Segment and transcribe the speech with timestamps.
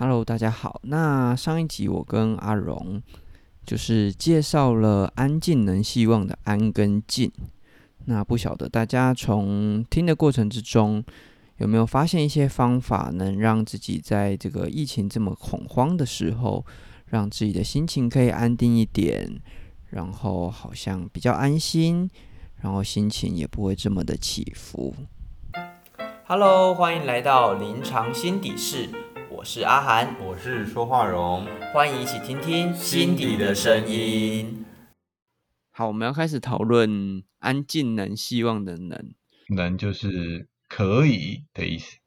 [0.00, 0.80] Hello，大家好。
[0.84, 3.02] 那上一集我跟阿荣
[3.66, 7.32] 就是介绍了安静能希望的安跟静。
[8.04, 11.02] 那不晓得大家从听的过程之中
[11.56, 16.64] 有没有发现一些方法，能让自己在这个疫情这么恐慌的时候，
[17.06, 19.28] 让自己的心情可以安定一点，
[19.90, 22.08] 然后好像比较安心，
[22.60, 24.94] 然后心情也不会这么的起伏。
[26.28, 28.88] Hello，欢迎来到临床心底室。
[29.38, 34.64] 我是阿涵，我是说话荣，欢迎一起听听心底的声音。
[35.70, 39.14] 好，我们要开始讨论安静能希望的能，
[39.54, 41.98] 能就是可以的意思。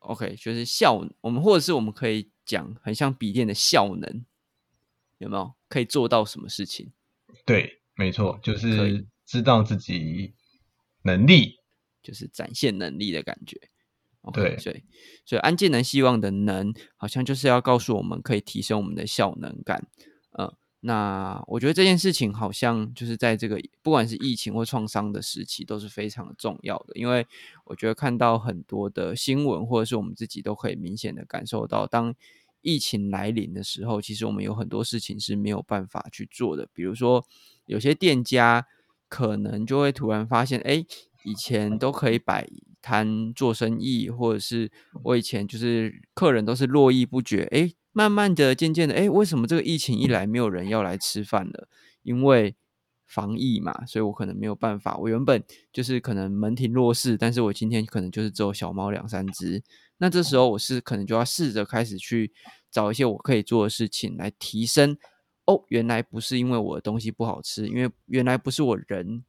[0.00, 4.26] OK，就是效，我们或者是我们可以讲很像笔电的效能，
[5.16, 6.92] 有没有可以做到什么事情？
[7.46, 10.34] 对，没错，就是知道自己
[11.04, 11.58] 能力，
[12.02, 13.70] 就是展现能力的感觉。
[14.32, 14.82] 对，所以
[15.24, 19.86] 所以安静能希望的能，好像就是要告诉我们可以提升我们的效能感。
[20.32, 27.26] 呃，那我觉得这件事情好像就是在这个不管是疫情或创伤的时期都是非常的重要的，因为
[27.64, 32.14] 我觉得看到很多的新闻，或者是我们自己都可以明显的感受到，当
[32.62, 36.68] 疫情来临的时候，其实我们有很多事情是没有办法去做的。
[36.72, 37.24] 比如说，
[37.66, 38.66] 有些店家
[39.08, 40.84] 可能就会突然发现，哎，
[41.24, 42.48] 以前都可以摆。
[42.86, 44.70] 谈做生意，或者是
[45.02, 51.68] 我以前就是客人都是络绎不绝，哎，慢慢的、渐渐的，哎，为什么这个疫情一来，没有人要来吃饭了？
[52.04, 52.54] 因为
[53.04, 54.96] 防疫嘛，所以我可能没有办法。
[54.98, 55.42] 我原本
[55.72, 59.64] 就是可能门庭若市，但是我今天可能就是只有小猫两三只。
[59.98, 62.32] 那这时候我是可能就要试着开始去
[62.70, 64.96] 找一些我可以做的事情来提升。
[65.46, 69.24] 哦，原来不是因为我的东西不好吃，因为原来不是我人。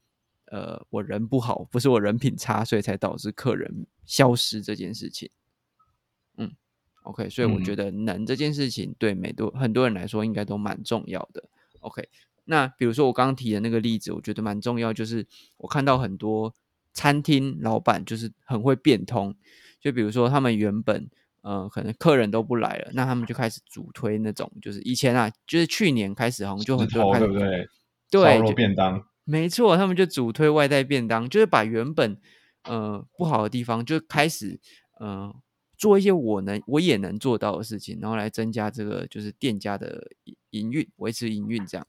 [0.49, 5.29] 呃，我人不好，不是我人品差，所以才导致客人消失这件事情。
[6.37, 6.53] 嗯
[7.03, 11.43] ，OK，所以我觉得能这件事情对每多很多人来说应该都蛮重要的。
[11.81, 12.07] OK，
[12.45, 15.25] 那比如说我刚刚提的那个例子，我觉得蛮重要，就是
[15.57, 16.53] 我看到很多
[16.93, 19.35] 餐厅老板就是很会变通，
[19.79, 21.09] 就比如说他们原本
[21.41, 27.67] 呃可能客人都不来了，那他们就开始主推那种，就是以前啊，就是去年开始好像就很多对不对？
[28.09, 29.03] 对，便当。
[29.29, 32.17] 没错，他们就主推外带便当，就是把原本
[32.63, 34.57] 呃不好的地方，就开始
[35.01, 35.35] 呃
[35.77, 40.07] 做一些我能我也能做到的事情，然后来增加这个就是店家的
[40.51, 41.85] 营运，维持营运这样。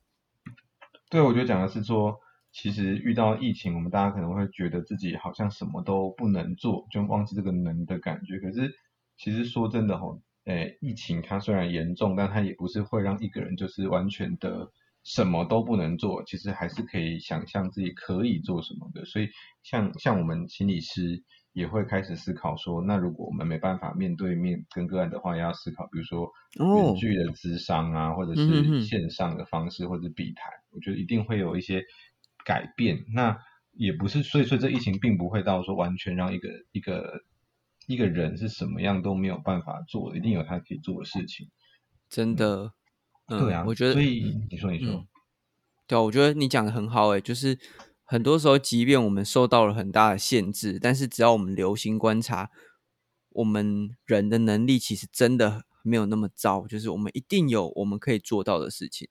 [1.09, 2.19] 对，我觉得讲的是说，
[2.51, 8.37] 其实遇到疫情，我们大家可能会觉得自己好像什么都不能做，就忘记这个能的感觉。
[8.39, 8.69] 可是
[9.17, 14.69] 其实说真的吼，诶，疫情它虽然严重，但它也不是会让一个人就是完全的。
[15.03, 19.05] 什么都不能做，其实还是可以想象自己可以做什么的。
[19.05, 19.27] 所以，
[19.63, 21.23] 像像我们心理师
[21.53, 31.83] 也会开始思考说，那如果我们没办法面对面跟个案的话，也要思考，比如说远距的咨商啊，或者是线上的方式，或者笔谈，我觉得一定会有一些
[32.45, 33.03] 改变。
[33.13, 33.35] 那
[33.73, 37.21] 也不是，所以说这疫情并不会到说完全让一个一个
[37.87, 41.49] 一个人是什么样都没有办法做，一定有他可以做的事情。
[42.09, 42.73] 真的。
[43.29, 45.05] 对啊，我觉得，所以你说你说，
[45.85, 47.57] 对啊，我觉得你讲的很好诶，就是
[48.03, 52.49] 很多时候，即便我们受到了很大的限制，但是只要我们留心观察，
[53.29, 59.07] 我们人的能力其实真的没有那么糟，就是我们一定有我们可以做到的事情。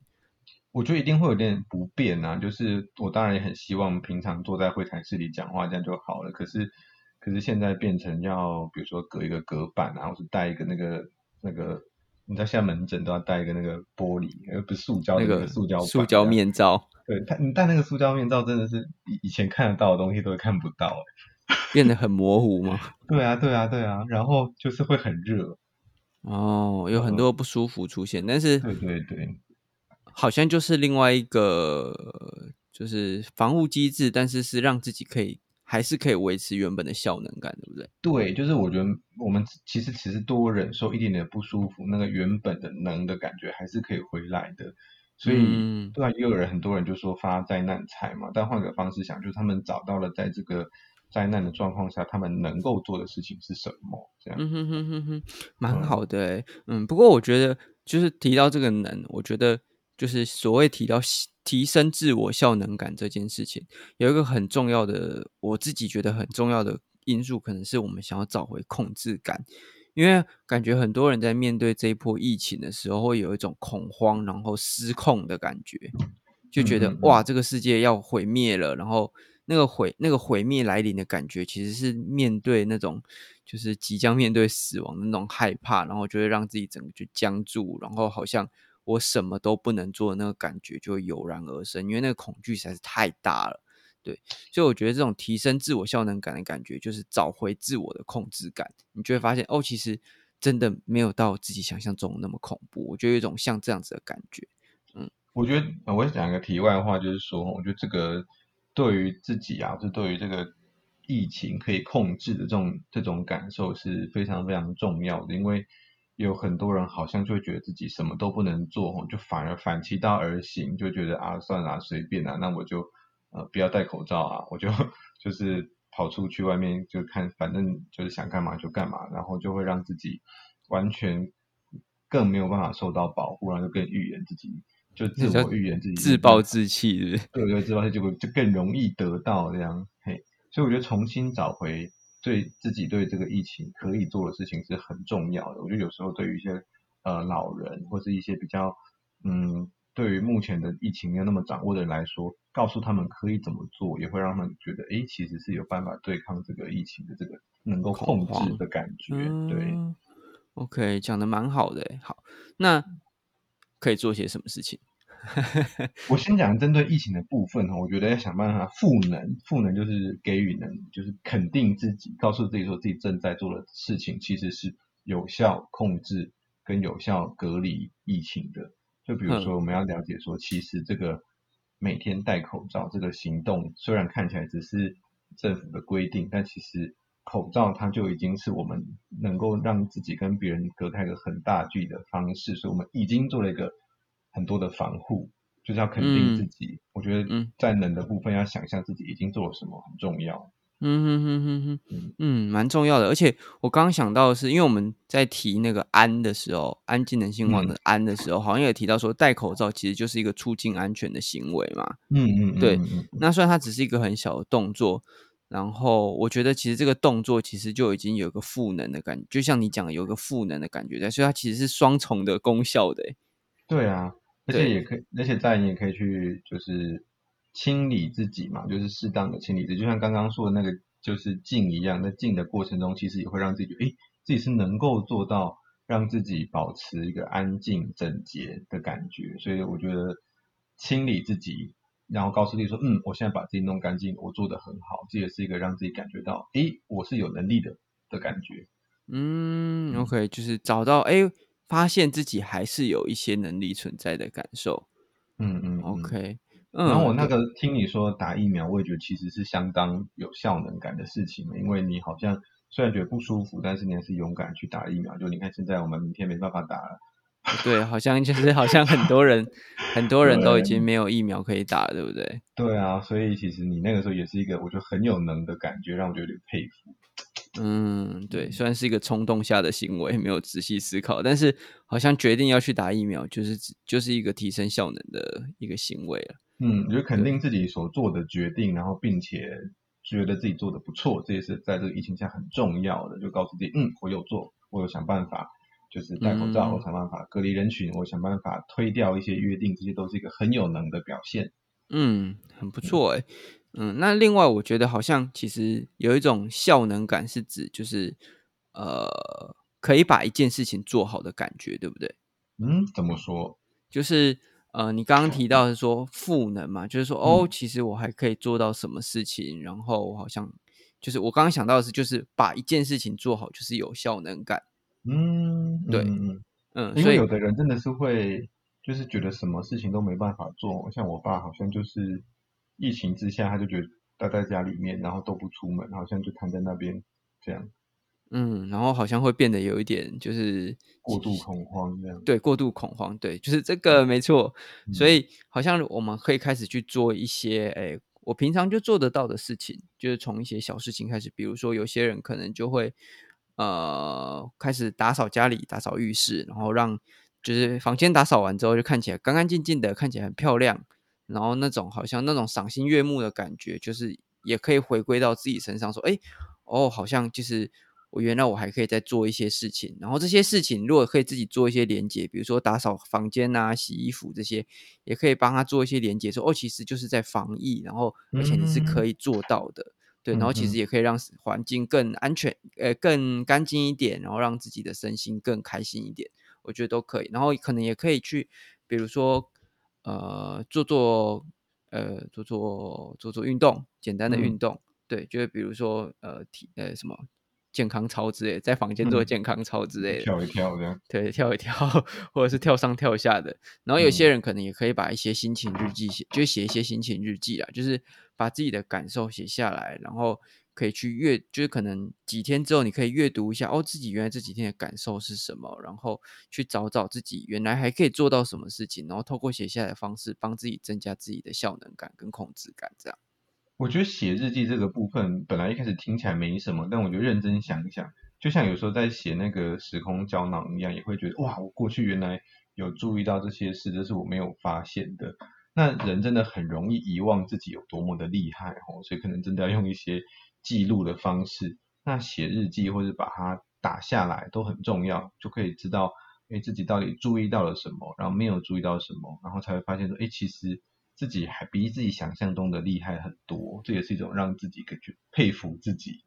[0.73, 6.69] 我觉得一定会有点不便啊，就是我当然也很希望平常坐在会谈室里讲话这样就好了，可是
[7.21, 11.05] 可是现在变成要比如说隔一个隔板啊，或是带一个那个
[11.41, 11.81] 那个。
[12.29, 16.89] 你在现在门诊都要戴一个那个玻璃，而不是塑胶那个塑胶塑胶面罩。
[17.07, 20.95] 对，戴你戴那个塑胶面罩，真的是以以前看得到的东西都看不到，
[21.73, 22.79] 变得很模糊吗？
[23.09, 25.57] 对啊，对啊，对啊，然后就是会很热。
[26.21, 29.41] 哦，有很多不舒服出现，但是对对对，
[30.05, 31.95] 好像就是另外一个
[32.71, 35.41] 就是防护机制，但是是让自己可以。
[35.71, 37.91] 还是可以维持原本的效能感，对不对？
[38.01, 38.87] 对，就是我觉得
[39.19, 44.73] 我们其实其实多忍受一点点不舒服，那个原本的能的感觉还是可以回来的。
[45.19, 50.67] 所以，对啊，也有人很多人就说发灾难财嘛，但换个方式想，就是他们找到了在这个
[51.13, 54.11] 灾难的状况下，他们能够做的事情是什么？
[54.19, 55.23] 这样，嗯哼哼哼哼，
[55.59, 56.43] 蛮好的。
[56.67, 59.61] 嗯，不过我觉得就是提到这个能，我觉得。
[59.99, 61.01] 就是所谓提到
[61.49, 63.65] 提升自我效能感这件事情，
[63.97, 69.47] 有一个很重要的，我自己觉得很重要的因素，可能是我们想要找回控制感。
[69.95, 75.79] 因为感觉很多人在面对这一波疫情的时候，会有一种恐慌，然后失控的感觉，
[76.53, 78.77] 就觉得哇，这个世界要毁灭了。
[78.77, 79.11] 然后
[79.47, 83.03] 那个毁那个毁灭来临的感觉，其实是面对那种
[83.47, 88.47] 就是即将面对死亡的那种害怕，然后就会让自己整个就僵住，然后好像
[88.89, 93.63] 我什么都不能做的那个感觉就会油然而生，因为那个恐惧实在是太大了。
[94.03, 94.19] 对，
[94.51, 100.01] 所以我觉得这种提升自我效能感的感觉，就是找回自我的控制感，你就会发现哦，其实
[100.41, 102.87] 真的没有到自己想象中那么恐怖。
[102.89, 104.49] 我觉得有一种像这样子的感觉。
[104.95, 108.25] 嗯我觉得我讲一个题外话，就是说，我觉得这个
[108.73, 110.47] 对于自己啊，就对于这个
[111.07, 115.67] 疫情可以控制的这种这种感受是非常非常重要的，因为
[116.19, 122.81] 有很多人好像就会觉得自己什么都不能做，就反而反其道而行，就觉得啊，算了，随便啊，那我就
[123.31, 124.69] 呃不要戴口罩啊，我就
[125.23, 130.21] 就是跑出去外面就看，反正就是想干嘛就干嘛，然后就会让自己
[130.71, 131.31] 完全
[132.09, 134.51] 更没有办法受到保护，然后就更预言自己。
[134.97, 136.99] 就自我预言自己自暴自弃，
[137.31, 141.89] 对对对，自暴自弃就就更容易得到这样，嘿，所以我觉得重新找回
[142.21, 145.63] 对自己对这个疫情可以做的事情是很重要的。
[145.63, 146.63] 我觉得有时候对于一些
[147.05, 148.77] 呃老人或是一些比较
[149.25, 159.15] 嗯，对于目前的疫情没有那么掌握的人来说，告诉他们可以怎么做，也会让他们觉得哎，其实是有办法对抗这个疫情的这个能够控制的感觉。
[159.49, 159.75] 对
[160.55, 162.23] ，OK，讲的蛮好的，好，
[162.59, 162.85] 那
[163.81, 164.79] 可以做些什么事情？
[166.09, 174.75] 我先讲针对疫情的部分哈，我觉得要想办法赋能，赋能就是给予能，就是肯定自己，告诉自己说自己正在做的事情其实是
[175.05, 176.33] 有效控制
[176.65, 178.73] 跟有效隔离疫情的。
[179.05, 181.21] 就比如说，我们要了解说，其实这个
[181.79, 184.97] 每天戴口罩这个行动，虽然看起来只是
[185.37, 186.95] 政府的规定，但其实
[187.25, 188.83] 口罩它就已经是我们
[189.21, 193.73] 能够让自己跟别人隔开一个很大距离的方式，所以我们已经做了一个。
[194.39, 195.29] 很多的防护，
[195.65, 196.79] 就是要肯定自己。
[196.93, 200.53] 我觉得在能的部分，要想象自己已经做了什么，很重要。
[200.81, 203.09] 嗯哼哼哼哼，嗯，蛮重要的。
[203.09, 211.97] 而且我刚刚想到的是，因为我们在提那个安的时候，安静能兴旺的安的时候，好像也提到说，戴口罩其实就是一个促进安全的行为嘛。
[212.11, 212.79] 嗯嗯，对。
[213.19, 215.03] 那虽然它只是一个很小的动作，
[215.49, 223.03] 然后我觉得其实这个动作其实就已经有一个赋能的感觉，就像你讲有一个赋能的感觉在，所以它其实是双重的功效的。
[223.67, 224.13] 对啊，
[224.49, 227.05] 而且也可以，而且在你也可以去就是
[227.53, 233.89] 清理自己嘛，就是适当的清理自己，就像刚刚说的那个就是静一样，在静的过程中，其实也会让自己觉得，哎，
[234.25, 239.37] 自己是能够做到让自己保持一个安静整洁的感觉。
[239.39, 240.17] 所以我觉得
[240.77, 241.75] 清理自己，
[242.09, 247.77] 然后告诉自己说，嗯，我现在把自己弄干净，我做的很好，这也是一个让自己感觉到，哎，我是有能力的
[248.09, 248.67] 的感觉。
[249.11, 251.31] 嗯，OK，就是找到哎。
[251.69, 254.89] 发现自己还是有一些能力存在的感受，
[255.39, 256.39] 嗯嗯，OK，
[256.73, 265.17] 然后我那个听你说打疫苗，我也觉得其实是相当有效能感的事情，因为你好像虽然觉得不舒服，但是你还是勇敢去打疫苗。
[265.19, 266.99] 就你看现在我们明天没办法打了，
[267.63, 269.47] 对，好像就是好像很多人
[269.95, 272.41] 很多人都已经没有疫苗可以打，对不对？
[272.55, 276.95] 对啊，所以其实你那个时候也是一个我觉得很有能的感觉，让我觉得有点佩服。
[277.61, 281.57] 嗯，对，虽然是一个冲动下的行为，没有仔细思考，但是
[281.87, 286.35] 好像决定要去打疫苗，就是就是一个提升效能的一个行为了。
[286.61, 289.51] 嗯，就肯定自己所做的决定，然后并且
[290.03, 293.19] 觉得自己做的不错，这也是在这个疫情下很重要的。
[293.21, 295.47] 就告诉自己，嗯，我有做，我有想办法，
[295.93, 301.53] 就是戴口罩，我想办法隔离人群，我想办法推掉一些约定，这些都是一个很有能的表现。
[301.91, 303.19] 嗯，很不错哎。
[303.19, 303.25] 嗯，
[303.73, 308.17] 那另外我觉得好像其实有一种效能感，是指就是
[308.73, 312.17] 呃可以把一件事情做好的感觉，对不对？
[312.57, 313.59] 嗯，怎么说？
[313.91, 314.39] 就是
[314.73, 320.51] 呃你刚刚提到是说赋能嘛，就是说哦，其实我还可以做到什么事情，然后好像
[321.01, 324.63] 就是我刚刚想到的是，就是把一件事情做好，就是有效能感。
[325.05, 326.43] 嗯，对，嗯
[326.75, 328.49] 嗯，因为有的人真的是会
[328.83, 332.25] 就是觉得什么事情都没办法做，像我爸好像就是。
[332.79, 337.03] 疫情之下，他就觉得待在家里面，然后都不出门，好像就躺在那边
[337.43, 337.69] 这样。
[338.31, 342.23] 嗯，然后好像会变得有一点就是过度恐慌这样。
[342.25, 344.55] 对，过度恐慌，对，就是这个没错。
[344.93, 351.33] 所以好像我们可以开始去做一些，哎，我平常就做得到的事情，就是从一些小事情开始。
[351.35, 352.93] 比如说，有些人可能就会
[353.57, 357.01] 呃开始打扫家里，打扫浴室，然后让
[357.43, 360.85] 就是房间打扫完之后就看起来干干净净的，看起来很漂亮。
[361.29, 366.19] 然后那种好像那种赏心悦目的感觉，就是也可以回归到自己身上，说，哎，
[366.65, 367.71] 哦，好像就是
[368.11, 374.67] 我原来我还可以再做一些事情，然后这些事情如果可以自己做一些连接，比如说打扫房间啊、洗衣服这些，
[375.05, 379.93] 也可以帮他做一些连接，说，哦，其实就是在防疫，然后而且你是可以做到的。
[380.25, 386.29] 对，然后其实也可以让环境更安全，呃，更干净一点，然后让自己的身心更开心一点，
[386.63, 387.31] 我觉得都可以。
[387.33, 388.51] 然后可能也可以去，
[388.87, 389.51] 比如说，
[390.03, 391.45] 呃，做做，
[391.91, 397.17] 呃，做做做做运动，简单的嗯运动，对，就是比如说，呃，体，呃，什么
[397.73, 401.01] 健康操之类的，在房间做嗯健康操之类的，跳一跳的。
[401.09, 401.73] 对，跳一跳，
[402.33, 403.57] 或者是跳上跳下的。
[403.85, 408.03] 然后有些嗯人可能也可以把一些心情日记写，就写一些心情日记啊，就是
[408.37, 410.41] 把自己的感受写下来，然后
[410.79, 416.21] 可以去阅，就是可能几天之后你可以阅读一下，哦，自己原来这几天的感受是什么，然后
[416.53, 423.19] 去找找自己原来还可以做到什么事情，然后透过写下来的方式，帮自己增加自己的效能感跟控制感，这样。
[423.77, 428.09] 我觉得写日记这个部分，本来一开始听起来没什么，但我觉得认真想一想，
[428.39, 432.41] 就像有时候在写那个时空胶囊一样，也会觉得哇，我过去原来
[432.77, 435.35] 有注意到这些事，这是我没有发现的。
[435.75, 440.21] 那人真的很容易遗忘自己有多么的厉害哦，所以可能真的要用一些
[440.63, 441.79] 记录的方式。
[442.05, 446.13] 那写日记或者把它打下来都很重要，就可以知道，
[446.49, 450.83] 哎，自己到底注意到了什么，然后没有注意到什么，然后才会发现说，哎，其实。
[451.19, 456.23] 自己还比自己想象中的厉害很多，这也是一种让自己感觉佩服自己，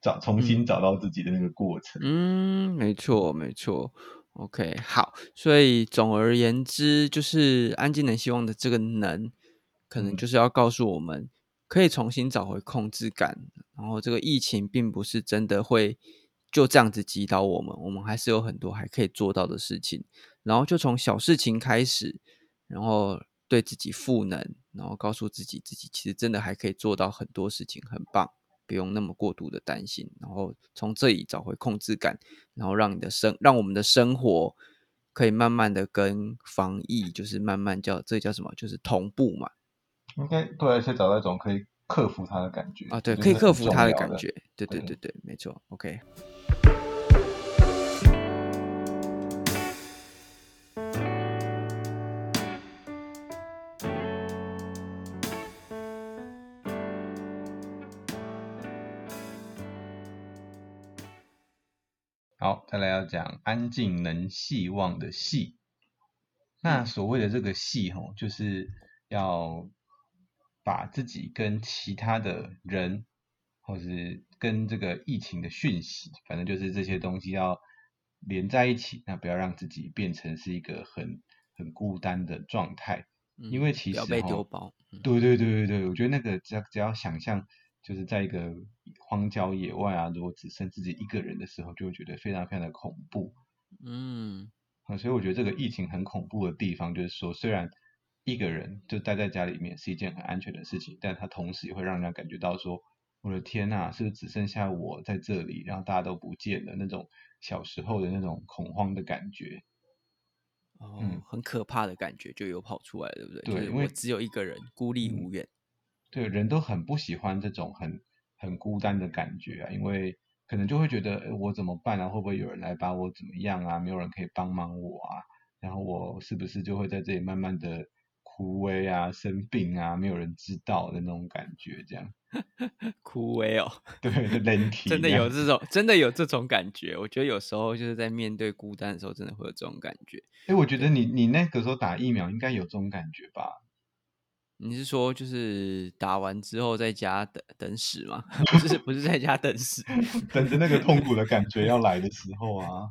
[0.00, 2.00] 找重新找到自己的那个过程。
[2.04, 3.92] 嗯，没错，没错。
[4.34, 9.32] OK，好，所以总而言之，就是安静能希望的这个能，
[9.88, 11.28] 可能嗯就是要告诉我们，
[11.68, 13.38] 可以重新找回控制感。
[13.76, 15.98] 然后这个疫情并不是真的会
[16.50, 20.04] 就这样子击倒我们，我们还是有很多还可以做到的事情。
[20.42, 22.20] 然后就从小事情开始，
[22.66, 28.30] 然后对自己赋能，然后告诉自己，自己其实真的还可以做到很多事情，很棒。
[28.68, 32.18] 不用那么过度的担心，然后从这里找回控制感，
[32.54, 34.56] 然后让你的生，让我们的生活
[35.12, 39.50] 可以慢慢的跟防疫，就是慢慢叫这叫什么，就是同步嘛。
[40.18, 45.62] 应该对，而且找到一种可以克服它的感觉啊，对，可以克服它的感觉，对对对对对，没错。
[45.68, 46.00] OK，
[62.38, 65.58] 好，再来要讲安静能细望的细。
[66.62, 68.70] 那所谓的这个细吼，就是
[69.08, 69.68] 要
[70.66, 73.06] 把自己跟其他的人，
[73.60, 77.60] 或是跟这个疫情的讯息，反正就是这些东西要
[78.18, 81.22] 连在一起，那不要让自己变成是一个很
[81.56, 83.06] 很孤单的状态。
[83.36, 84.74] 因为其实不要被吼丢包。
[84.90, 87.46] 嗯对对对对对，我觉得那个只要只要想象，
[87.82, 88.52] 就是在一个
[88.98, 93.34] 荒郊野外啊，如果只剩自己一个人的时候，就会觉得非常非常的恐怖。
[93.84, 94.50] 嗯
[94.84, 97.70] 啊，所以我觉得这个疫情很恐怖的地方，就是说，虽然
[98.26, 102.82] 一个人就待在家里面是一件很安全的事情，但它同时也会让人家感觉到说，
[103.22, 107.08] 我的天呐，是不是只剩下我在这里，然后大家都不见了那种
[107.40, 109.62] 小时候的那种恐慌的感觉。
[110.80, 113.42] 哦，嗯很可怕的感觉就有跑出来，对不对？
[113.48, 115.46] 就是对因为我只有一个人，孤立嗯无援。
[116.10, 118.00] 对，人都很不喜欢这种很
[118.38, 120.16] 很孤单的感觉啊，因为
[120.46, 122.08] 可能就会觉得，诶我怎么办啊？
[122.08, 123.78] 会不会有人来把我怎么样啊？
[123.80, 125.22] 没有人可以帮忙我啊？
[125.60, 127.84] 然后我是不是就会在这里慢慢的
[128.36, 129.96] 枯萎啊、生病啊？
[129.96, 132.12] 没有人知道的那种感觉，这样。
[133.00, 136.98] 枯萎哦，对，就人体真的有这种，真的有这种感觉。
[136.98, 140.22] 我觉得有时候就是在面对孤单的时候，真的会有这种感觉。
[140.48, 143.62] 哎，我觉得你你那个时候打疫苗应该有这种感觉吧？
[144.58, 148.22] 你是说就是打完之后在家等等死吗？
[148.52, 149.82] 不是，不是在家等死。
[150.30, 152.86] 等着那个痛苦的感觉要来的时候啊。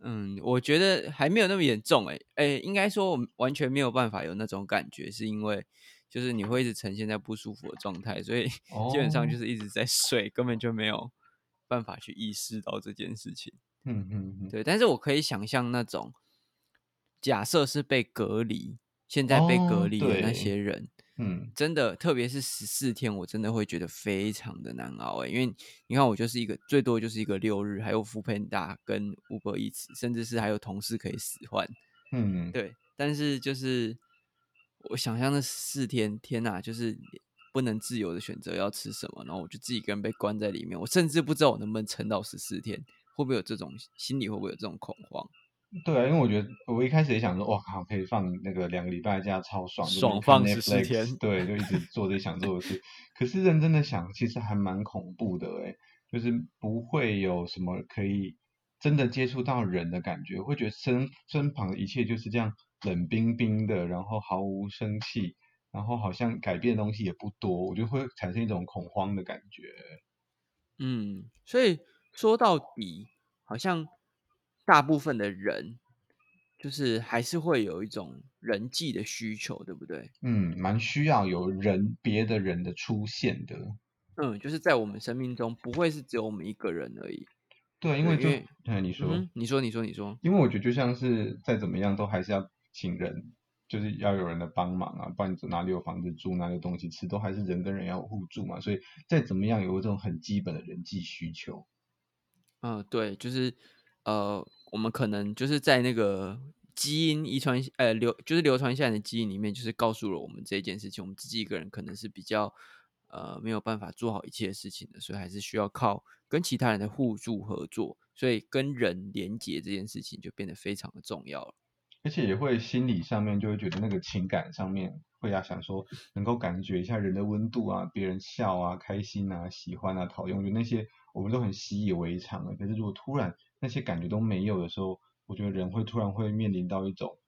[0.00, 5.64] 嗯，我觉得还没有那么严重诶、诶、应该说我们完全没有办法有那种感觉，是因为
[6.10, 8.46] 就是你会一直呈现在不舒服的状态，所以
[8.86, 11.10] 基本上就哦是一直在睡，根本就没有
[11.66, 13.54] 办法去意识到这件事情。
[13.84, 14.50] 嗯嗯嗯。
[14.50, 16.12] 对，但是我可以想象那种
[17.22, 20.88] 假设是被隔离，现在被隔哦离的那些人，
[21.18, 21.50] 嗯。
[21.54, 25.46] 真的，特别是十四天，我真的会觉得非常的难熬诶，因为
[25.86, 31.66] 你看，我就是一个最多就是一个六日，还有福片大跟 Uber Eats，甚至是还有同事可以使唤，
[32.12, 33.96] 嗯，对，但是就是
[34.90, 36.94] 我想象那四天，天哪，就是
[37.54, 42.84] 不能自由的选择要吃什么，然后我就自己一个人被关在里面，我甚至不知道我能不能撑到十四天，
[43.16, 45.26] 会不会有这种心里会不会有这种恐慌？
[45.84, 52.80] 对啊，因为我觉得我一开始也想说，哇靠，可以放那个两个礼拜假，超爽，就爽放14 Netflix，天对，就一直做自己想做的事。
[53.18, 55.74] 可是认真的想，其实还蛮恐怖的诶，
[56.10, 58.36] 就是不会有什么可以
[58.80, 62.52] 真的接触到人的感觉，会觉得身身旁的一切就是这样
[62.84, 65.34] 冷冰冰的，然后毫无生气，
[65.72, 69.62] 然后好像改变的东西也不多，我就会产生一种恐慌的感觉。
[70.78, 71.78] 嗯，所以
[72.12, 73.08] 说到底，
[73.44, 73.86] 好像
[74.66, 75.78] 大部分的人
[76.58, 80.10] 就是还是会有一种人际的需求，对不对？
[80.20, 83.56] 嗯，蛮需要有人别的人的出现的。
[84.16, 87.26] 嗯，就是在我们生命中不会是只有我们一个人而已。
[87.78, 88.32] 对，因为就对
[88.64, 93.32] 因为哎，你说，嗯，你说，你说，你说，因为我觉得就像是再怎么样都还是要请人，
[93.68, 98.58] 就是要有人的帮忙啊，不然你哪里有房子住，哪里有东西吃，都还是人跟人要互助嘛。
[98.58, 101.66] 所以再怎么样有这种很基本的人际需求。
[102.62, 103.54] 嗯，对，就是
[104.06, 106.40] 呃，我们可能就是在那个
[106.76, 112.54] 基因遗传呃流，就是流传下来的基因里面，就是告诉了我们这一件事情，我们自己一个人可能是比较
[113.08, 121.54] 呃没有办法做好一切事情的，所以还是需要靠跟其他人的互助合作，所以跟人连接这件事情就变得非常的重要了。
[122.04, 125.84] 而且也会心理上面就会觉得那个情感上面会要想说，
[126.14, 132.54] 能够感觉一下人的温度啊，别人笑啊、开心啊、喜欢啊、讨厌，我觉得那些我们都很习以为常了。
[132.54, 137.18] 可是如果突然那些感觉都没有的时候，我觉得人会突然会面临到一种，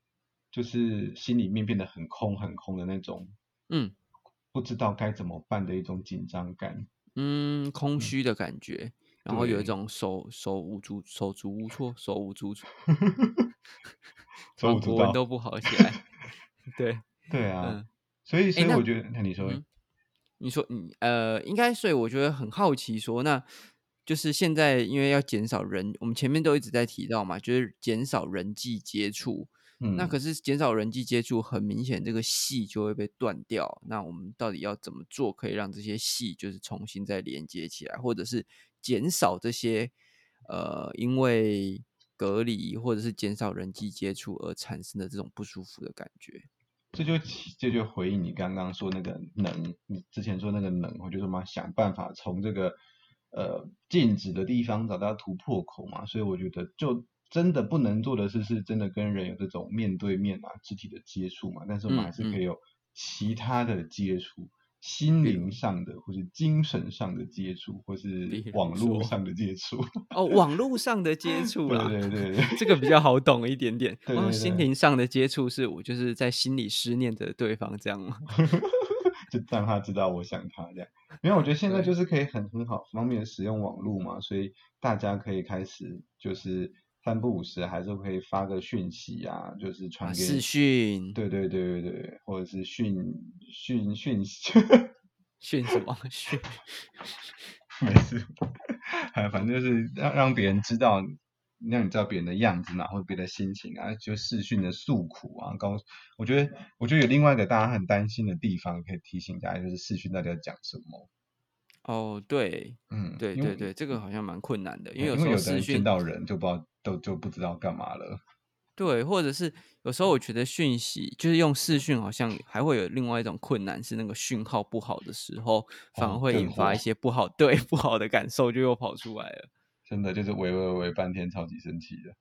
[0.50, 3.28] 就是心里面变得很空很空的那种，
[3.68, 3.94] 嗯
[4.52, 6.86] 不知道该怎么办的一种紧张感。
[7.14, 8.92] 嗯，空虚的感觉，
[9.24, 12.66] 然后有一对种手手无足手足无措、手无足手
[14.62, 15.92] 哇舞足蹈 国文都不好起来。
[16.76, 16.98] 对，
[17.30, 17.88] 对啊，嗯。
[18.24, 19.64] 所以所以那我觉得，那你说，嗯
[20.38, 23.42] 你说你呃，应该，所以我觉得很好奇说，那
[24.08, 29.46] 就是现在因为要减少人，我们前面都一直在提到嘛，就是减少人际接触。
[29.76, 33.82] 那嗯，可是减少人际接触，很明显这个系就会被断掉。
[33.86, 38.46] 那我们到底要怎么做，可以让这些系就是重新再连接起来，或者是
[38.80, 39.90] 减少这些
[40.48, 41.84] 呃因为
[42.16, 46.42] 隔离或者是减少人际接触而产生的这种不舒服的感觉？
[46.92, 52.74] 这就起这就回应你刚刚说那个能，你之前说那个能，我就是嘛想办法从这个
[53.30, 62.56] 呃禁止的地方找到突破口嘛，所以我觉得就真的不能做的事是真的跟人有这种面对面啊肢体的接触嘛，但是我们还是可以有
[62.94, 64.48] 其他的接触。
[64.80, 69.76] 心灵上的，或是精神上的接触，或是网络上的接触，
[70.14, 73.92] 哦，网络上的接触啦，对对对 这个比较好懂一点点。
[73.92, 78.18] 哦，对对对心灵上的接触是我就是在心里思念着对方这样吗？
[79.30, 80.88] 就让他知道我想他这样。
[81.22, 92.94] 因为我觉得现在就是可以很很好方便地使用网络嘛，所以大家可以开始就是三不五时还是可以发个讯息啊，就是传啊，给视讯，对对对对对，或者是讯
[93.50, 94.52] 讯讯息，
[95.40, 95.96] 讯什么？
[96.10, 96.38] 讯？
[97.80, 98.26] 没事，
[99.14, 101.00] 哎，反正就是让让别人知道，
[101.58, 105.76] 让你知道别人的样子嘛，或者别人的心情啊，就视讯的诉苦啊，告
[106.16, 111.08] 我觉得我觉得有另外一个大家很担心的地方，可以提醒大家，就是视讯到底要讲什么。
[111.84, 118.20] 哦，对，嗯，对对对，这个好像蛮困难的，因为有时候视讯，到人就不知道都就不知道干嘛了。
[118.74, 129.48] 对，或者是有时候我觉得讯息就是用视讯，好像还会有另外一种困难，是那个讯号不好的时候，反而会引发一些不好， 对不好的感受就又跑出来了。
[129.88, 132.12] 真的就是喂喂喂半天，超级生气的。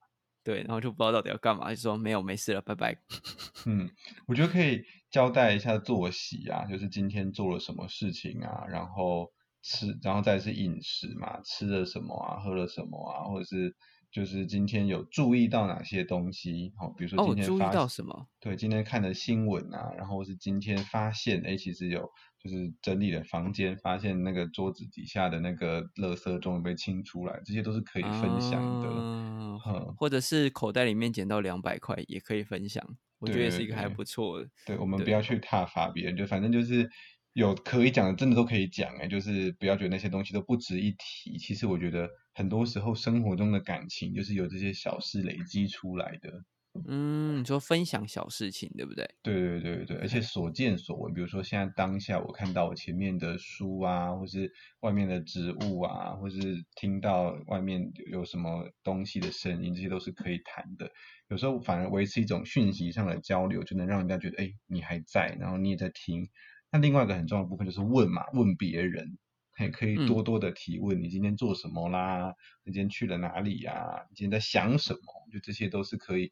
[0.44, 2.96] 对，然后就不知道到底要干嘛，就说没有没事了，拜拜。
[3.66, 3.90] 嗯，
[4.26, 9.30] 我觉得可以交代一下作息啊，就是今天做了什么事情啊，然后
[9.62, 13.76] 吃，然后再是饮食嘛，吃了什么啊，喝了什么啊，或者是
[14.10, 18.26] 就是今天有注意到哪些东西，好、比如说哦，注意今天发到什么？
[18.40, 22.08] 对，今天看的新闻啊，然后是今天发现，哎，其实有
[22.42, 28.88] 就是整理了房间，发现那个桌子底下的那个垃圾终于被清出来，这些都是可以分享的。
[28.88, 29.24] 啊
[29.66, 32.82] 嗯，或者是口袋里面捡到两百块也可以分享，
[33.18, 34.48] 我觉得也是一个还不错的。
[34.64, 36.88] 对，我们不要去挞伐别人，就反正就是
[37.38, 41.38] 有可以讲的，真的都可以讲，哎，就是不要觉得那些东西都不值一提。
[41.38, 46.42] 其实我觉得很多时候生活中的感情，就是由这些小事累积出来的。
[46.88, 49.08] 嗯，你说分享小事情，对不对？
[49.22, 56.40] 对对对对，而且所见所闻，比如说现在当下我看到我前面的书啊，或是外面的植物啊，或是
[56.74, 60.90] 听到外面有有什么东西的声音，这些都是可以谈的。
[61.28, 66.28] 有时候反而维持一种讯息上的交流，就能让人家觉得，哎，你还在，然后你也在听。
[66.70, 69.18] 那另外一个很重要的部分就是问嘛，问别人，
[69.58, 72.34] 也可以嗯多多的提问，你今天做什么啦？
[72.64, 75.00] 你今天去了哪里呀、你今天在想什么？
[75.32, 76.30] 就这些都是可以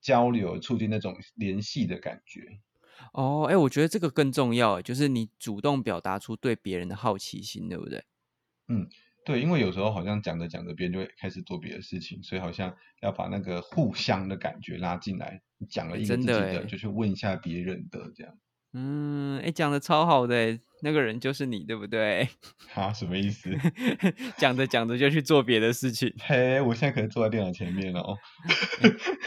[0.00, 2.60] 交流、促进那种联系的感觉。
[3.12, 8.02] 哦，哎，我觉得这个更重要，就是你主动表达出对别人的好奇心，对不对？
[8.68, 8.88] 嗯
[9.24, 15.42] 对，因为有时候好像讲着讲着，别人就会开始做别的事情，所以好像要把那个互相的感觉拉进来。
[15.68, 18.38] 讲了一个真的自己的，欸就去问一下别人的，这样。
[18.78, 22.28] 嗯，哎，讲的超好的，那个人就是你，对不对？
[22.74, 23.50] 哈，什么意思？
[24.36, 26.12] 讲着讲着就去做别的事情。
[26.18, 28.14] 嘿，我现在可能坐在电脑前面哦。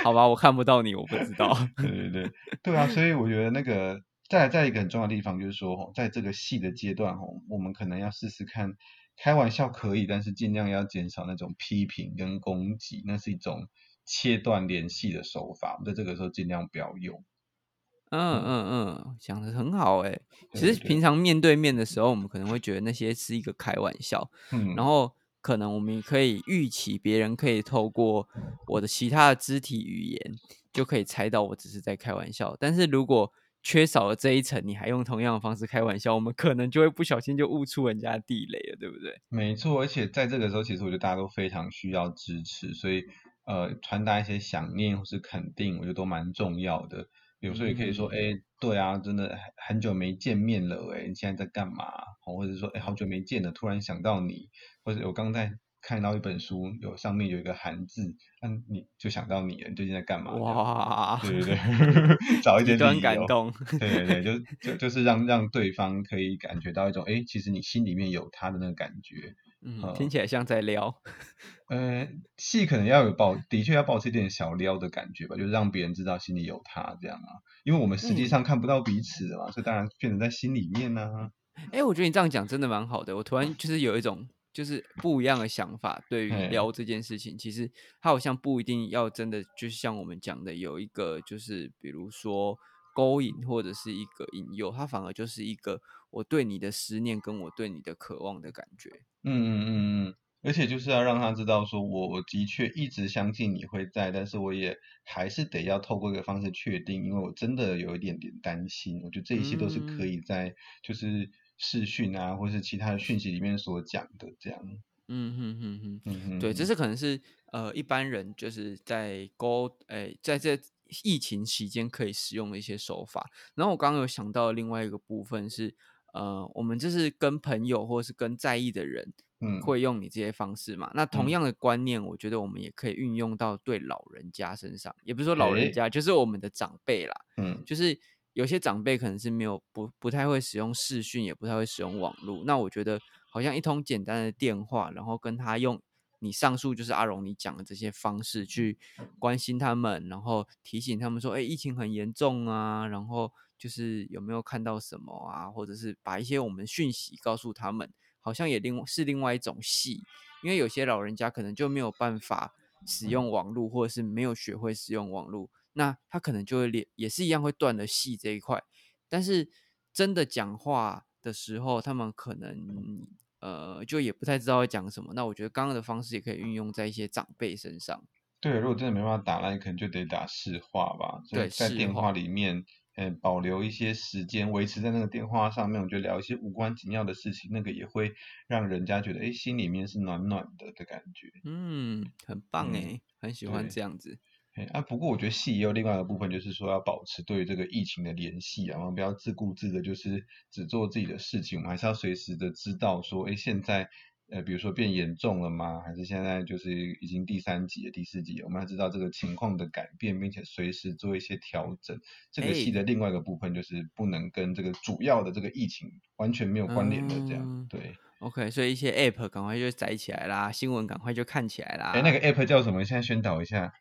[0.03, 1.57] 好吧，我看不到你，我不知道。
[1.77, 2.31] 对对对，
[2.61, 8.73] 对啊，所以我觉得那个再再一个很重要的地方就是说，在这个戏的阶段，吼，我们可能要试试看，
[9.17, 13.67] 开玩笑可以，但是尽量要减少那种批评跟攻击，那是一种
[14.05, 17.23] 切断联系的手法，在这个时候尽量不要用。
[18.11, 20.19] 嗯嗯嗯，讲的很好哎。
[20.53, 28.27] 其实平常面对面的时候，我们可能会觉得那些是一个开玩笑，嗯，然后可能我们也可以预期别人可以透过
[28.67, 30.35] 我的其他的肢体语言，
[30.73, 32.55] 就可以猜到我只是在开玩笑。
[32.59, 39.13] 但是如果缺少了这一层，你还用同样的方式开玩笑，我们可能就会不小心就悟出人家地雷了，对不对？
[39.29, 43.03] 没错，而且在这个时候，其实我觉得大家都非常需要支持，所以
[43.45, 47.07] 呃，传达一些想念或是肯定，我觉得都蛮重要的。
[47.39, 48.17] 有时候也可以说，哎，
[48.59, 51.85] 对啊，真的很久没见面了，哎，你现在在干嘛？
[52.21, 54.49] 或者说，哎，好久没见了，突然想到你，
[54.83, 60.33] 或者我刚在看到一本书，有上面有一个韩字，那，你就想到你了，你最近在干嘛？
[60.33, 61.57] 哇，对对对，
[62.43, 69.33] 找一点理由，感动，对对对，就就就是让让对方可以感觉到一种，哎，其实你心里面有他的那个感觉。
[69.61, 71.01] 嗯，听起来像在撩。
[71.69, 77.29] 呃，戏可能要有保，的确要保持一点小撩的感觉吧，就是让别人知道心里有他这样啊。
[77.63, 81.29] 因为我们实际上看不到彼此嘛，所以当然变成在心里面呢。
[81.71, 83.15] 哎，我觉得你这样讲真的蛮好的。
[83.17, 87.69] 我突然就是有一种就是不一样的想法，对于撩这件事情，其实
[88.01, 92.57] 它好像不一定要真的，就是像我们讲的，有一个就是比如说
[92.95, 95.79] 勾引或者是一个引诱，它反而就是一个
[96.11, 98.89] 我对你的思念跟我对你的渴望的感觉。
[99.23, 109.01] 嗯嗯嗯嗯，而且就是要让他知道，说我的确一直相信你会在，但是我也还是得要透过一个方式确定，因为我真的有一点点担心。
[109.03, 114.59] 我觉得这一些都是可以在就是视讯啊，或是其他的讯息里面所讲的这样。
[115.09, 120.57] 嗯哼哼哼，对，这是可能是呃一般人就是在沟诶在这
[121.03, 123.29] 疫情期间可以使用的一些手法。
[123.55, 125.75] 然后我刚刚有想到另外一个部分是。
[126.13, 130.91] 呃，我们就是跟朋友或者是跟在意的人，嗯，会用你这些方式嘛？
[130.95, 137.97] 那同样的观念，我觉得我们也可以运用到对老人家身上，也不是说老人家，就是我们的长辈啦，嗯，就是
[138.33, 145.79] 有些长辈可能是没有不不太会使用视讯，也不太会使用网络，那我觉得好像一通简单的电话，然后跟他用
[146.19, 148.77] 你上述就是阿荣你讲的这些方式去
[149.19, 153.31] 关心他们，然后提醒他们说，哎，疫情很严重啊，然后。
[153.59, 157.91] 就是有没有看到什么啊，或者是把一些我们讯息告诉他们，
[158.21, 160.01] 好像也另是另外一种戏，
[160.41, 162.55] 因为有些老人家可能就没有办法
[162.87, 168.63] 使用网络，或者是没有学会使用网络，那他可能就会连也是一样会断了戏这一块。
[169.09, 169.49] 但是
[169.91, 173.05] 真的讲话的时候，他们可能
[173.41, 175.11] 呃就也不太知道要讲什么。
[175.13, 178.05] 那我觉得刚刚的方式也可以运用在一些长辈身上。
[178.39, 181.21] 对，如果真的没办法打，那你可能就得打视话吧。
[181.29, 182.65] 对，在电话里面。
[182.99, 188.11] 呃，保留一些时间，维持在那个电话上面，我觉得聊一些无关紧要的事情，那个也会
[188.45, 191.31] 让人家觉得，哎，心里面是暖暖的的感觉。
[191.45, 194.19] 嗯，很棒哎，很喜欢这样子。
[194.73, 203.89] 啊，不过我觉得戏也有另外一个部分，就是说要保持对这个疫情的联系啊，我们不要自顾自的，就是只做自己的事情，我们还是要随时的知道说，哎，现在。
[204.31, 205.81] 呃，比如说变严重了吗？
[205.83, 208.41] 还是现在就是已经第三级、第四级？
[208.43, 211.99] 我们要知道这个情况的改变，并且随时做一些调整。
[212.31, 217.67] 这个戏的另外一个部分就是不能跟这个主要的这个疫情完全没有关联的这样。
[217.67, 221.91] 对，OK，所以一些 App 赶快就载起来啦，新闻赶快就看起来啦。
[221.93, 222.85] 哎，那个 App 叫什么？
[222.85, 223.73] 现在宣导一下。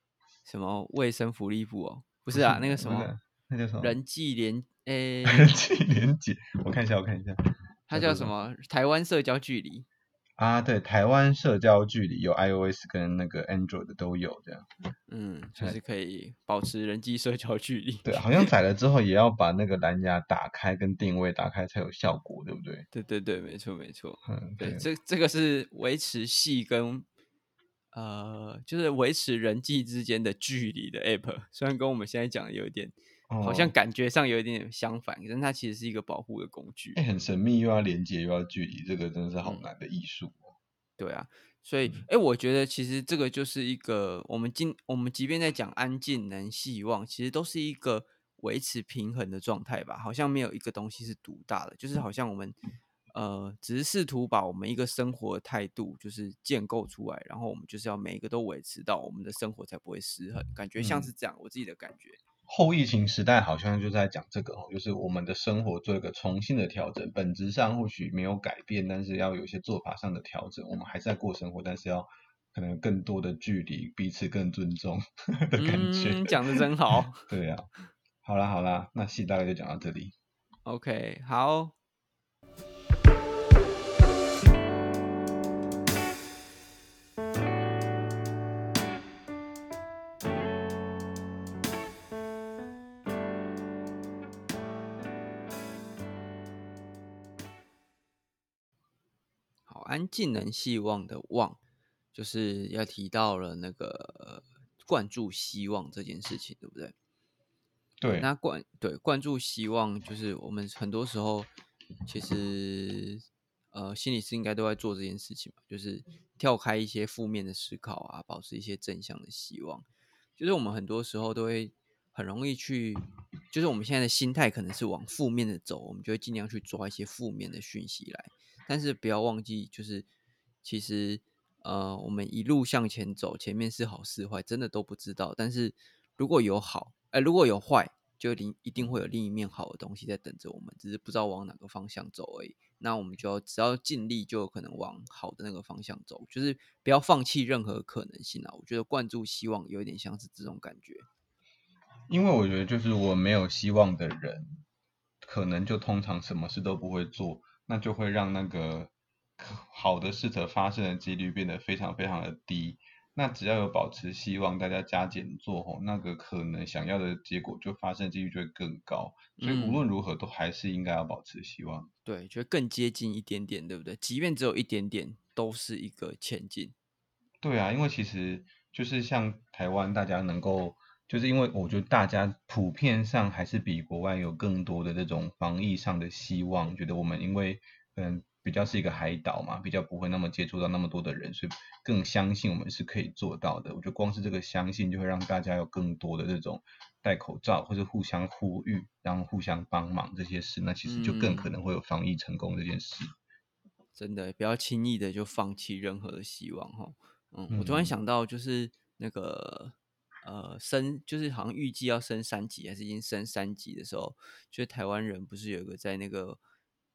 [0.45, 2.03] 什么卫生福利部哦？
[2.25, 3.19] 不是啊，那个什么？
[3.49, 3.83] 那叫什么？
[3.83, 6.35] 人际联 诶，人际联结。
[6.65, 7.35] 我看一下，我看一下。
[7.87, 8.55] 它叫什么？
[8.71, 9.85] 台湾社交距离。
[10.39, 14.65] 啊，对，台湾社交距离有 iOS 跟那个 Android 都有这样，
[15.11, 17.91] 嗯，就是可以保持人机社交距离。
[18.05, 22.87] 对，好像 载了之后也要把那个蓝牙打开跟定位打开才有效果，对不对？
[22.89, 24.17] 对对对，没错没错。
[24.29, 27.03] 嗯，对，这这个是维持系跟
[27.97, 32.93] 呃，就是维持人际之间的距离的 App，虽然跟我们现在讲的有一点。
[33.29, 36.95] 好像感觉上有一点点相反，但它其实是一个保护的工具。
[36.97, 40.57] 哎，很神秘，又要连接，又要距离，这个真的是好难的艺术哦。
[40.97, 41.29] 对啊，
[41.63, 48.07] 所以，哎，我觉得其实这个就是一个我们今我们即便在讲安静、能希望，其实都是一个
[48.39, 49.99] 维持平衡的状态吧。
[49.99, 52.55] 好像没有一个东西是独大的，就是好像我们
[53.15, 60.43] 呃，只是试图把我们一个生活态度就是建构出来，然后我们就是要每一个都维持到，我们的生活才不会失衡。
[60.55, 62.09] 感觉像是这样，我自己的感觉。
[62.51, 70.67] 后疫情时代好像就在讲这个哦，就是我们的生活做一个重新的调整，本质上或许没有改变，但是要有一些做法上的调整。
[70.67, 72.07] 我们还是在过生活，但是要
[72.55, 74.99] 可能更多的距离，彼此更尊重
[75.51, 76.11] 的感觉。
[76.15, 77.05] 嗯，讲的真好。
[77.29, 77.57] 对呀、
[78.23, 80.13] 好啦好啦，那戏大概就讲到这里。
[80.65, 81.78] OK，好。
[100.19, 101.59] 好，安静能希望的望，
[102.13, 103.87] 就是要提到了那个
[104.19, 104.43] 呃
[104.87, 106.95] 灌注希望这件事情，对不对？
[108.01, 111.45] 对，那灌对灌注希望，就是我们很多时候
[112.07, 113.21] 其实
[113.71, 116.03] 呃心理师应该都在做这件事情嘛，就是
[116.39, 119.85] 跳开一些负面的思考啊，保持一些正向的希望。
[120.37, 121.73] 就是我们很多时候都会
[122.13, 122.97] 很容易去，
[123.53, 128.25] 就是我们现在的心态可能是往负面的走，我们就会尽量去抓一些负面的讯息来。
[128.69, 130.05] 但是不要忘记，就是
[130.63, 131.23] 其实
[131.63, 135.33] 呃我们一路向前走，前面是好是坏，真的都不知道。
[135.35, 135.75] 但是
[136.17, 142.55] 如果有好，哎、如果有坏，就另一定会有另一面好的东西在等着我们，只是不知道往哪个方向走而已。
[142.77, 148.55] 那我们就要只要尽力，就有可能往好的那个方向走，就是不要放弃任何可能性啊！
[148.55, 150.95] 我觉得灌注希望有一点像是这种感觉。
[152.11, 154.47] 因为我觉得就是我没有希望的人，
[155.21, 158.89] 可能就通常什么事都不会做，那就会让那个
[159.71, 162.79] 好的事情发生的几率变得非常非常的低。
[163.15, 169.13] 那只要有保持希望，大家加减做吼，那个可能想要的结果就发生的几率就会更高。
[169.39, 171.91] 所以无论如何都还是应该要保持希望。
[172.05, 173.97] 对，就更接近一点点，对不对？
[173.97, 176.73] 即便只有一点点，都是一个前进。
[177.41, 180.77] 对啊，因为其实就是像台湾，大家能够，
[181.09, 187.61] 就是因为我觉得大家普遍上还是比国外有更多的这种防疫上的希望，觉得我们因为
[187.95, 193.75] 嗯比较是一个海岛嘛，比较不会那么接触到那么多的人，所以更相信我们是可以做到的。
[193.75, 196.63] 我觉得光是这个相信，就会让大家有更多的这种
[197.03, 203.05] 戴口罩或者互相呼吁，然后互相帮忙这些事，那其实就更可能会有防疫成功这件事。
[203.95, 206.93] 真的不要轻易的就放弃任何的希望哈。
[207.33, 209.73] 嗯，我突然嗯想到，就是那个
[210.29, 214.15] 呃升，就是好像预计要升三级，还是已经升三级的时候，
[214.51, 216.39] 就是台湾人不是有一个在那个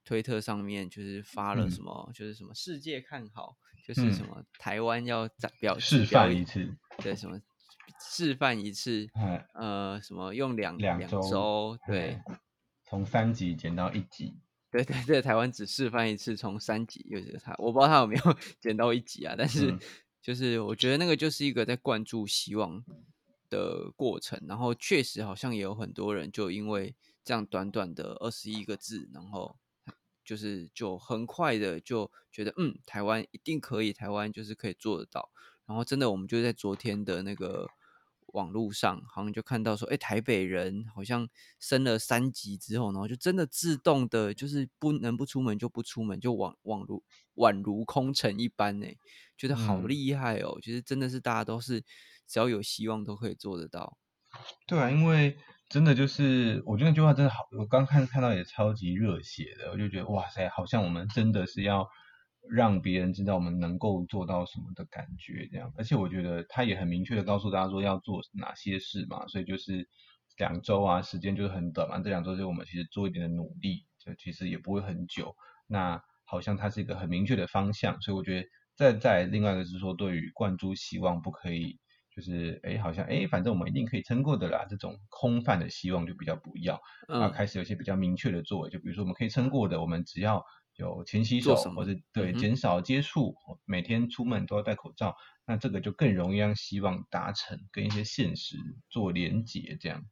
[0.06, 1.72] 推特上面就是发了嗯。
[1.72, 4.28] 什么，就是什么世界看好，就是什嗯。
[4.28, 7.42] 么台湾要展表示范一次，对什么
[8.00, 12.24] 示范一次，哎，呃，什么用两两周周，对哎，
[12.84, 14.38] 从三级减到一级。
[14.72, 19.80] 对对对，台湾只示范一次，从三级又是他，我不知道他有没有 减到一级啊，但是嗯。
[20.22, 22.82] 就是我觉得那个就是一个在灌注希望
[23.54, 29.56] 的过程，然后确实好像也有很多人就因为这样短短的二十一个字，然后
[30.26, 35.30] 就是就很快的就觉得嗯，台湾一定可以，台湾就是可以做得到，
[35.68, 37.70] 然后真的我们就在昨天的那个。
[38.34, 47.04] 网络上好像就看到说，哎、台北人好像升了三级之后，然后就真的自动的，就是不能不出门就不出门，就宛宛如
[47.36, 48.88] 宛如空城一般呢，
[49.38, 50.58] 觉得好嗯厉害哦！
[50.64, 51.84] 其实真的是大家都是
[52.28, 53.98] 只要有希望都可以做得到。
[54.68, 55.38] 对啊，因为
[55.70, 61.88] 真的就是，我觉得那句话真的好，我刚看看到也超级热血的，我就觉得哇塞，好像我们真的是要
[62.50, 65.72] 让别人知道我们能够做到什么的感觉这样。
[65.78, 69.88] 而且我觉得他也很明确的告诉大家说要做哪些事嘛，所以就是
[70.38, 75.36] 两周啊，时间就是很短嘛，这两周就我们其实做一点的努力，就其实也不会很久。
[75.68, 81.80] 那好像它是一个很明确的方向，所以我觉得再再另外一个是说，对于灌注希望不可以。
[82.16, 84.66] 就是哎，好像哎，反正我们一定可以撑过的啦。
[84.70, 86.76] 这种空泛的希望就比较不要，
[87.08, 90.44] 啊，嗯，开始有一些比较明确的作为，就比如说我们可以撑过的，我们只要
[90.76, 95.16] 有勤洗手，做什么或者对减少接触，每天出门都要戴口罩，
[95.48, 98.58] 那这个就更容易让希望达成，跟一些现实
[98.90, 100.06] 做连结，这样。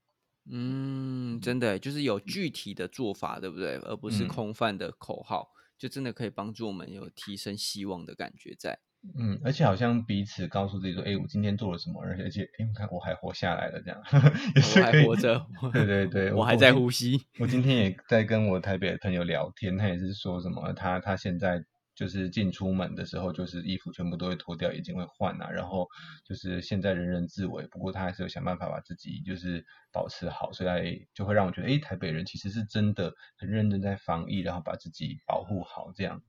[0.49, 3.75] 嗯，真的就是有具体的做法，对不对？
[3.77, 8.79] 而不是嗯空泛的口号，就真的可以帮助我们有提升希望的感觉在。
[9.17, 13.99] 嗯，而且好像彼此告诉自己说，哎，我今天做了什么，而且而且，哎，你看我还活下来了，这样
[14.55, 17.19] 也是我还可以活着，对对对，我还在呼吸。
[17.39, 21.63] 我今天也 在跟我台北的朋友聊天，他也是说什么，他他现在
[21.95, 25.87] 就是进出门的时候，就是衣服全部都会脱掉，眼镜会换啊，然后
[26.23, 36.21] 就是现在人人自危，不过他还是有想办法把自己就是保持好，所以就会让我觉得，哎，台北人其实是真的很认真在防疫，然后把自己保护好这样。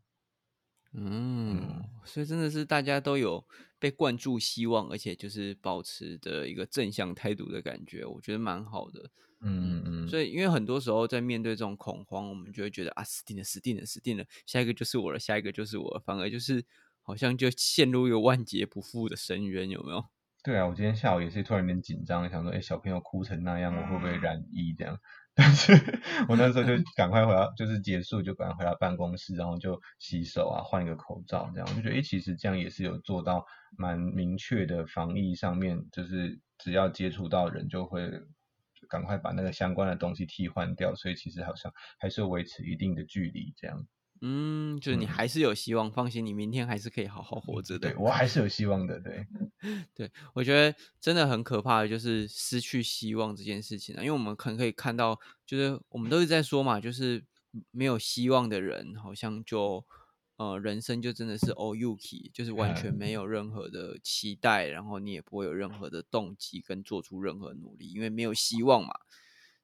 [0.94, 3.44] 嗯，所以真的是大家都有
[3.78, 9.11] 被灌注希望，而且就是保持的一个正向态度的感觉，我觉得蛮好的。
[9.44, 16.64] 嗯嗯所以因为很多时候在面对这种恐慌，我们就会觉得啊，死定了，死定了，死定了，下一个就是我了，下一个就是我了，反而就是
[17.00, 20.05] 好像就陷入一个万劫不复的深渊，有没有？
[20.44, 24.98] 对啊，我今天下午也是突然有点紧张，想说，哎，小朋友哭成那样，我会不会染疫这样？
[25.35, 25.73] 但是
[26.29, 33.47] 我那时候就赶快回到，就是结束就赶快回到办公室，然后就洗手啊，换一个口罩，这样我就觉得，哎，其实这样也是有做到
[33.79, 38.11] 蛮明确的防疫上面，就是只要接触到人就会
[38.88, 43.87] 赶快把那个相关的东西替换掉，所以其实好像还是维持一定的距离这样。
[44.25, 47.91] 嗯，就是你还是有希望，放心，你明天还是可以好好活着的。
[47.91, 49.27] 对我还是有希望的，对。
[49.93, 53.99] 对，我觉得真的很可怕的，就是失去希望这件事情啊。
[53.99, 57.25] 因为我们可能可以看到，就是我们都是在说嘛，就是
[57.73, 59.85] 没有希望的人，好像就
[60.37, 68.95] 呃，人生就真的是 all yuki，就是完全没有任何的期待，然后你也不会有任何的动机跟做出任何努力，因为没有希望嘛。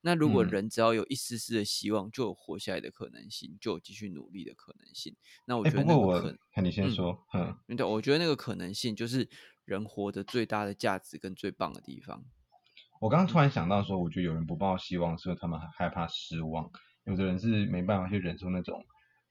[0.00, 5.16] 那如果人只要有一丝丝的希望，就有活下来的可能性，就有继续努力的可能性。
[5.44, 9.28] 那我觉得，不过我看你先说，嗯，对，我觉得那个可能性就是
[9.64, 12.24] 人活的最大的价值跟最棒的地方。
[13.00, 16.70] 我刚刚突然想到说，我觉得有人不抱希望，是因为他们很害怕失望。
[17.04, 18.84] 有的人是没办法去忍受那种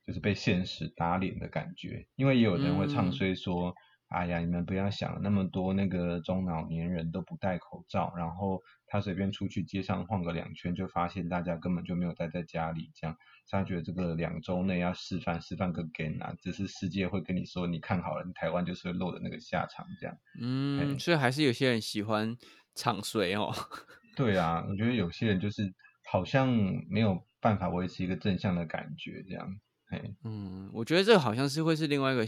[0.06, 3.74] 就是被现实打脸的感觉，因为也有人会唱衰说。
[4.08, 13.16] 哎呀，你们不要想那么多，那个中老年人都不戴口罩，然后他随便出去街上晃个两圈，就发现大家根本就没有待在家里，这样
[13.50, 20.16] 他觉得这个两周内要示范示范个 gain 啊，只是世界会跟你说，你看好了，台湾就是会落的那个下场这样。
[20.40, 22.36] 嗯，所以还是有些人喜欢
[22.74, 23.52] 唱衰哦。
[24.16, 25.72] 对啊，我觉得有些人就是
[26.10, 26.48] 好像
[26.88, 29.60] 没有办法维持一个正向的感觉这样。
[30.22, 32.26] 嗯，我觉得这个好像是会是另外一个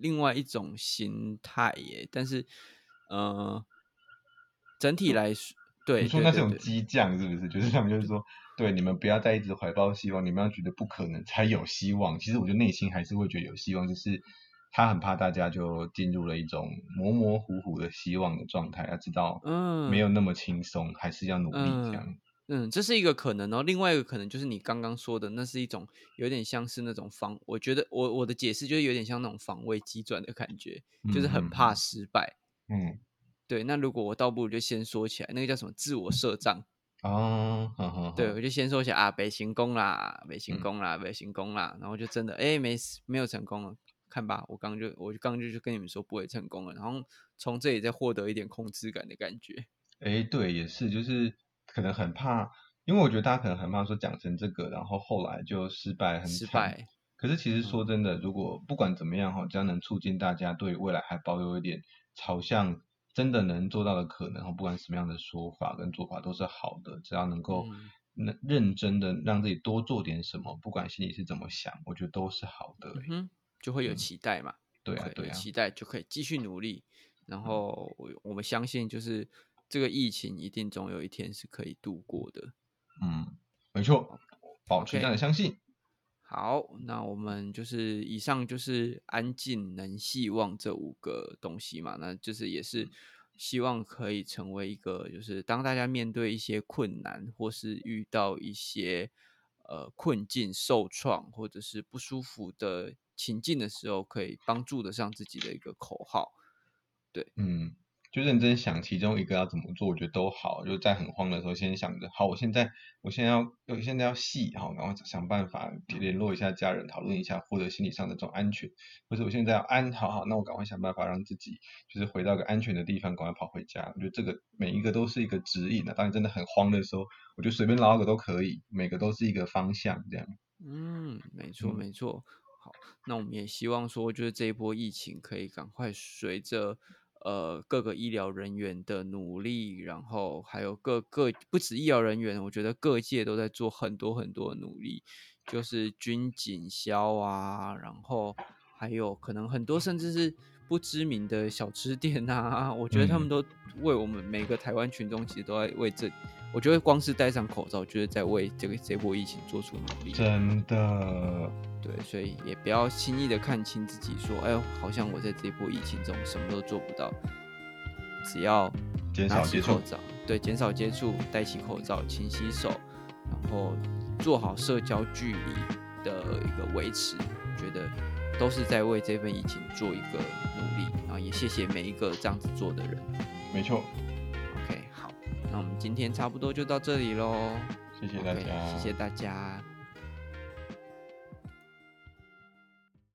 [0.00, 2.46] 另外一种心态耶，但是，
[3.08, 3.64] 呃，
[4.78, 5.54] 整体来说，
[5.86, 7.48] 对，你说那是种激将是不是？
[7.48, 8.24] 就是他们就是说，
[8.56, 12.18] 对，你们不要再一直怀抱希望，你们要觉得不可能才有希望。
[12.18, 14.22] 其实我觉得内心还是会觉得有希望，就是
[14.72, 22.04] 他很怕大家就进入了一种模模糊糊的希望的状态，要知道，嗯，没有那么轻松，还是要努力这样。
[22.06, 22.18] 嗯，
[22.70, 23.62] 这是一个可能哦。
[23.62, 25.86] 另外一个可能就是你刚刚说的，那是一种
[26.16, 30.82] 有点像是那种防，我觉得我我的解释就是有点像那种防卫机转的感觉，
[31.14, 32.36] 就是很怕失败。
[32.68, 32.98] 嗯，
[33.46, 33.62] 对。
[33.62, 36.64] 那如果我倒不如就先说起来，那个叫什么自我设障
[37.04, 37.72] 哦。
[38.16, 43.76] 对，我就先说起来啊，北行宫啦，北行宫啦，北行宫啦，然后就真的哎没没有成功了，
[44.08, 47.06] 看吧，我刚就我就刚就就跟你们说不会成功了，然后
[47.38, 49.66] 从这里再获得一点控制感的感觉。
[50.00, 51.32] 哎，对，也是，就是。
[51.72, 52.50] 可能很怕，
[52.84, 56.86] 因为我觉得大家可能很怕说讲成这个，然后后来就失败很失败。
[57.16, 61.82] 可是其实说真的，如果不管怎么样哈，只要能促进大家对未来还保有一点
[62.14, 62.80] 朝向
[63.14, 66.98] 真的能做到的可能，不管什么样的说法跟做法都是好的。
[67.04, 67.66] 只要能够
[68.14, 72.92] 认认真的让自己多做点什么，不管心里是怎么想，我觉得都是好的。
[73.08, 73.30] 嗯，
[73.60, 74.54] 就会有期待嘛。
[74.82, 76.84] 对啊，对啊，期待就可以继续努力。
[77.26, 79.28] 然后我我们相信就是。
[79.70, 82.52] 这个疫情一定总有一天是可以度过的。
[83.00, 83.38] 嗯，
[83.72, 84.18] 没错，
[84.66, 85.56] 保持这样的相信。
[86.20, 92.88] 好，那我们就是以上就是安静能希望这五个东西嘛，那就是也是
[93.36, 99.10] 希望可以成为一个，就是当大家面对一些困难或是遇到一些
[99.68, 106.32] 呃困境、受创或者是不舒服的情境的时候，可以帮助得上自己的一个口号。
[107.12, 107.74] 对，嗯。
[108.10, 110.64] 就认真想其中一个要怎么做，我觉得都好。
[110.64, 112.68] 就在很慌的时候，先想着好，我现在
[113.02, 115.70] 我现在要要现在要细，好，然后想办法
[116.00, 118.68] 联络一下家人，讨论一下，获得心理上的这种安全。
[119.08, 123.92] 或者我现在要安，好好，那我赶快想办法让自己就是回到个安全的地方，赶快跑回家。
[123.94, 125.94] 我觉得这个每一个都是一个指引的。
[125.94, 127.02] 当你真的很慌的时候，
[127.36, 130.26] 我觉得随便捞个都可以，每个都是一个方向，这样。
[130.66, 132.24] 嗯，没错没错。
[132.62, 132.72] 好，
[133.06, 136.76] 那我们也希望说，就是这一波疫情可以赶快随着。
[137.22, 145.02] 呃，各个医疗人员的努力，然后还有各个不止医疗人员，我觉得各界都在做很多很多努力，
[145.46, 148.34] 就是军警消啊，然后
[148.78, 150.34] 还有可能很多甚至是
[150.70, 153.44] 不知名的小吃店啊，我觉得他们都
[153.80, 156.08] 为我们每个台湾群众其实都在为这。
[156.52, 160.12] 我觉得光是戴上口罩，就是在为这个这波疫情做出努力。
[160.12, 161.50] 真的，
[161.82, 167.12] 对，所以也不要轻易的看清自己，说，哎呦，好像我在这波疫情中什么都做不到。
[168.24, 168.72] 只要
[169.12, 169.80] 减少接触，
[170.24, 172.68] 对，减少接触，戴起口罩，勤洗手，
[173.28, 173.74] 然后
[174.20, 177.16] 做好社交距离的一个维持，
[177.56, 177.90] 觉得
[178.40, 182.96] 都是在为这份疫情做一个努力，然后也谢谢每一个这样子做的人。
[183.52, 183.84] 没错。
[184.64, 185.12] OK，好，
[185.52, 187.52] 那我们今天差不多就到这里喽。
[188.00, 189.62] 谢谢大家，谢谢大家。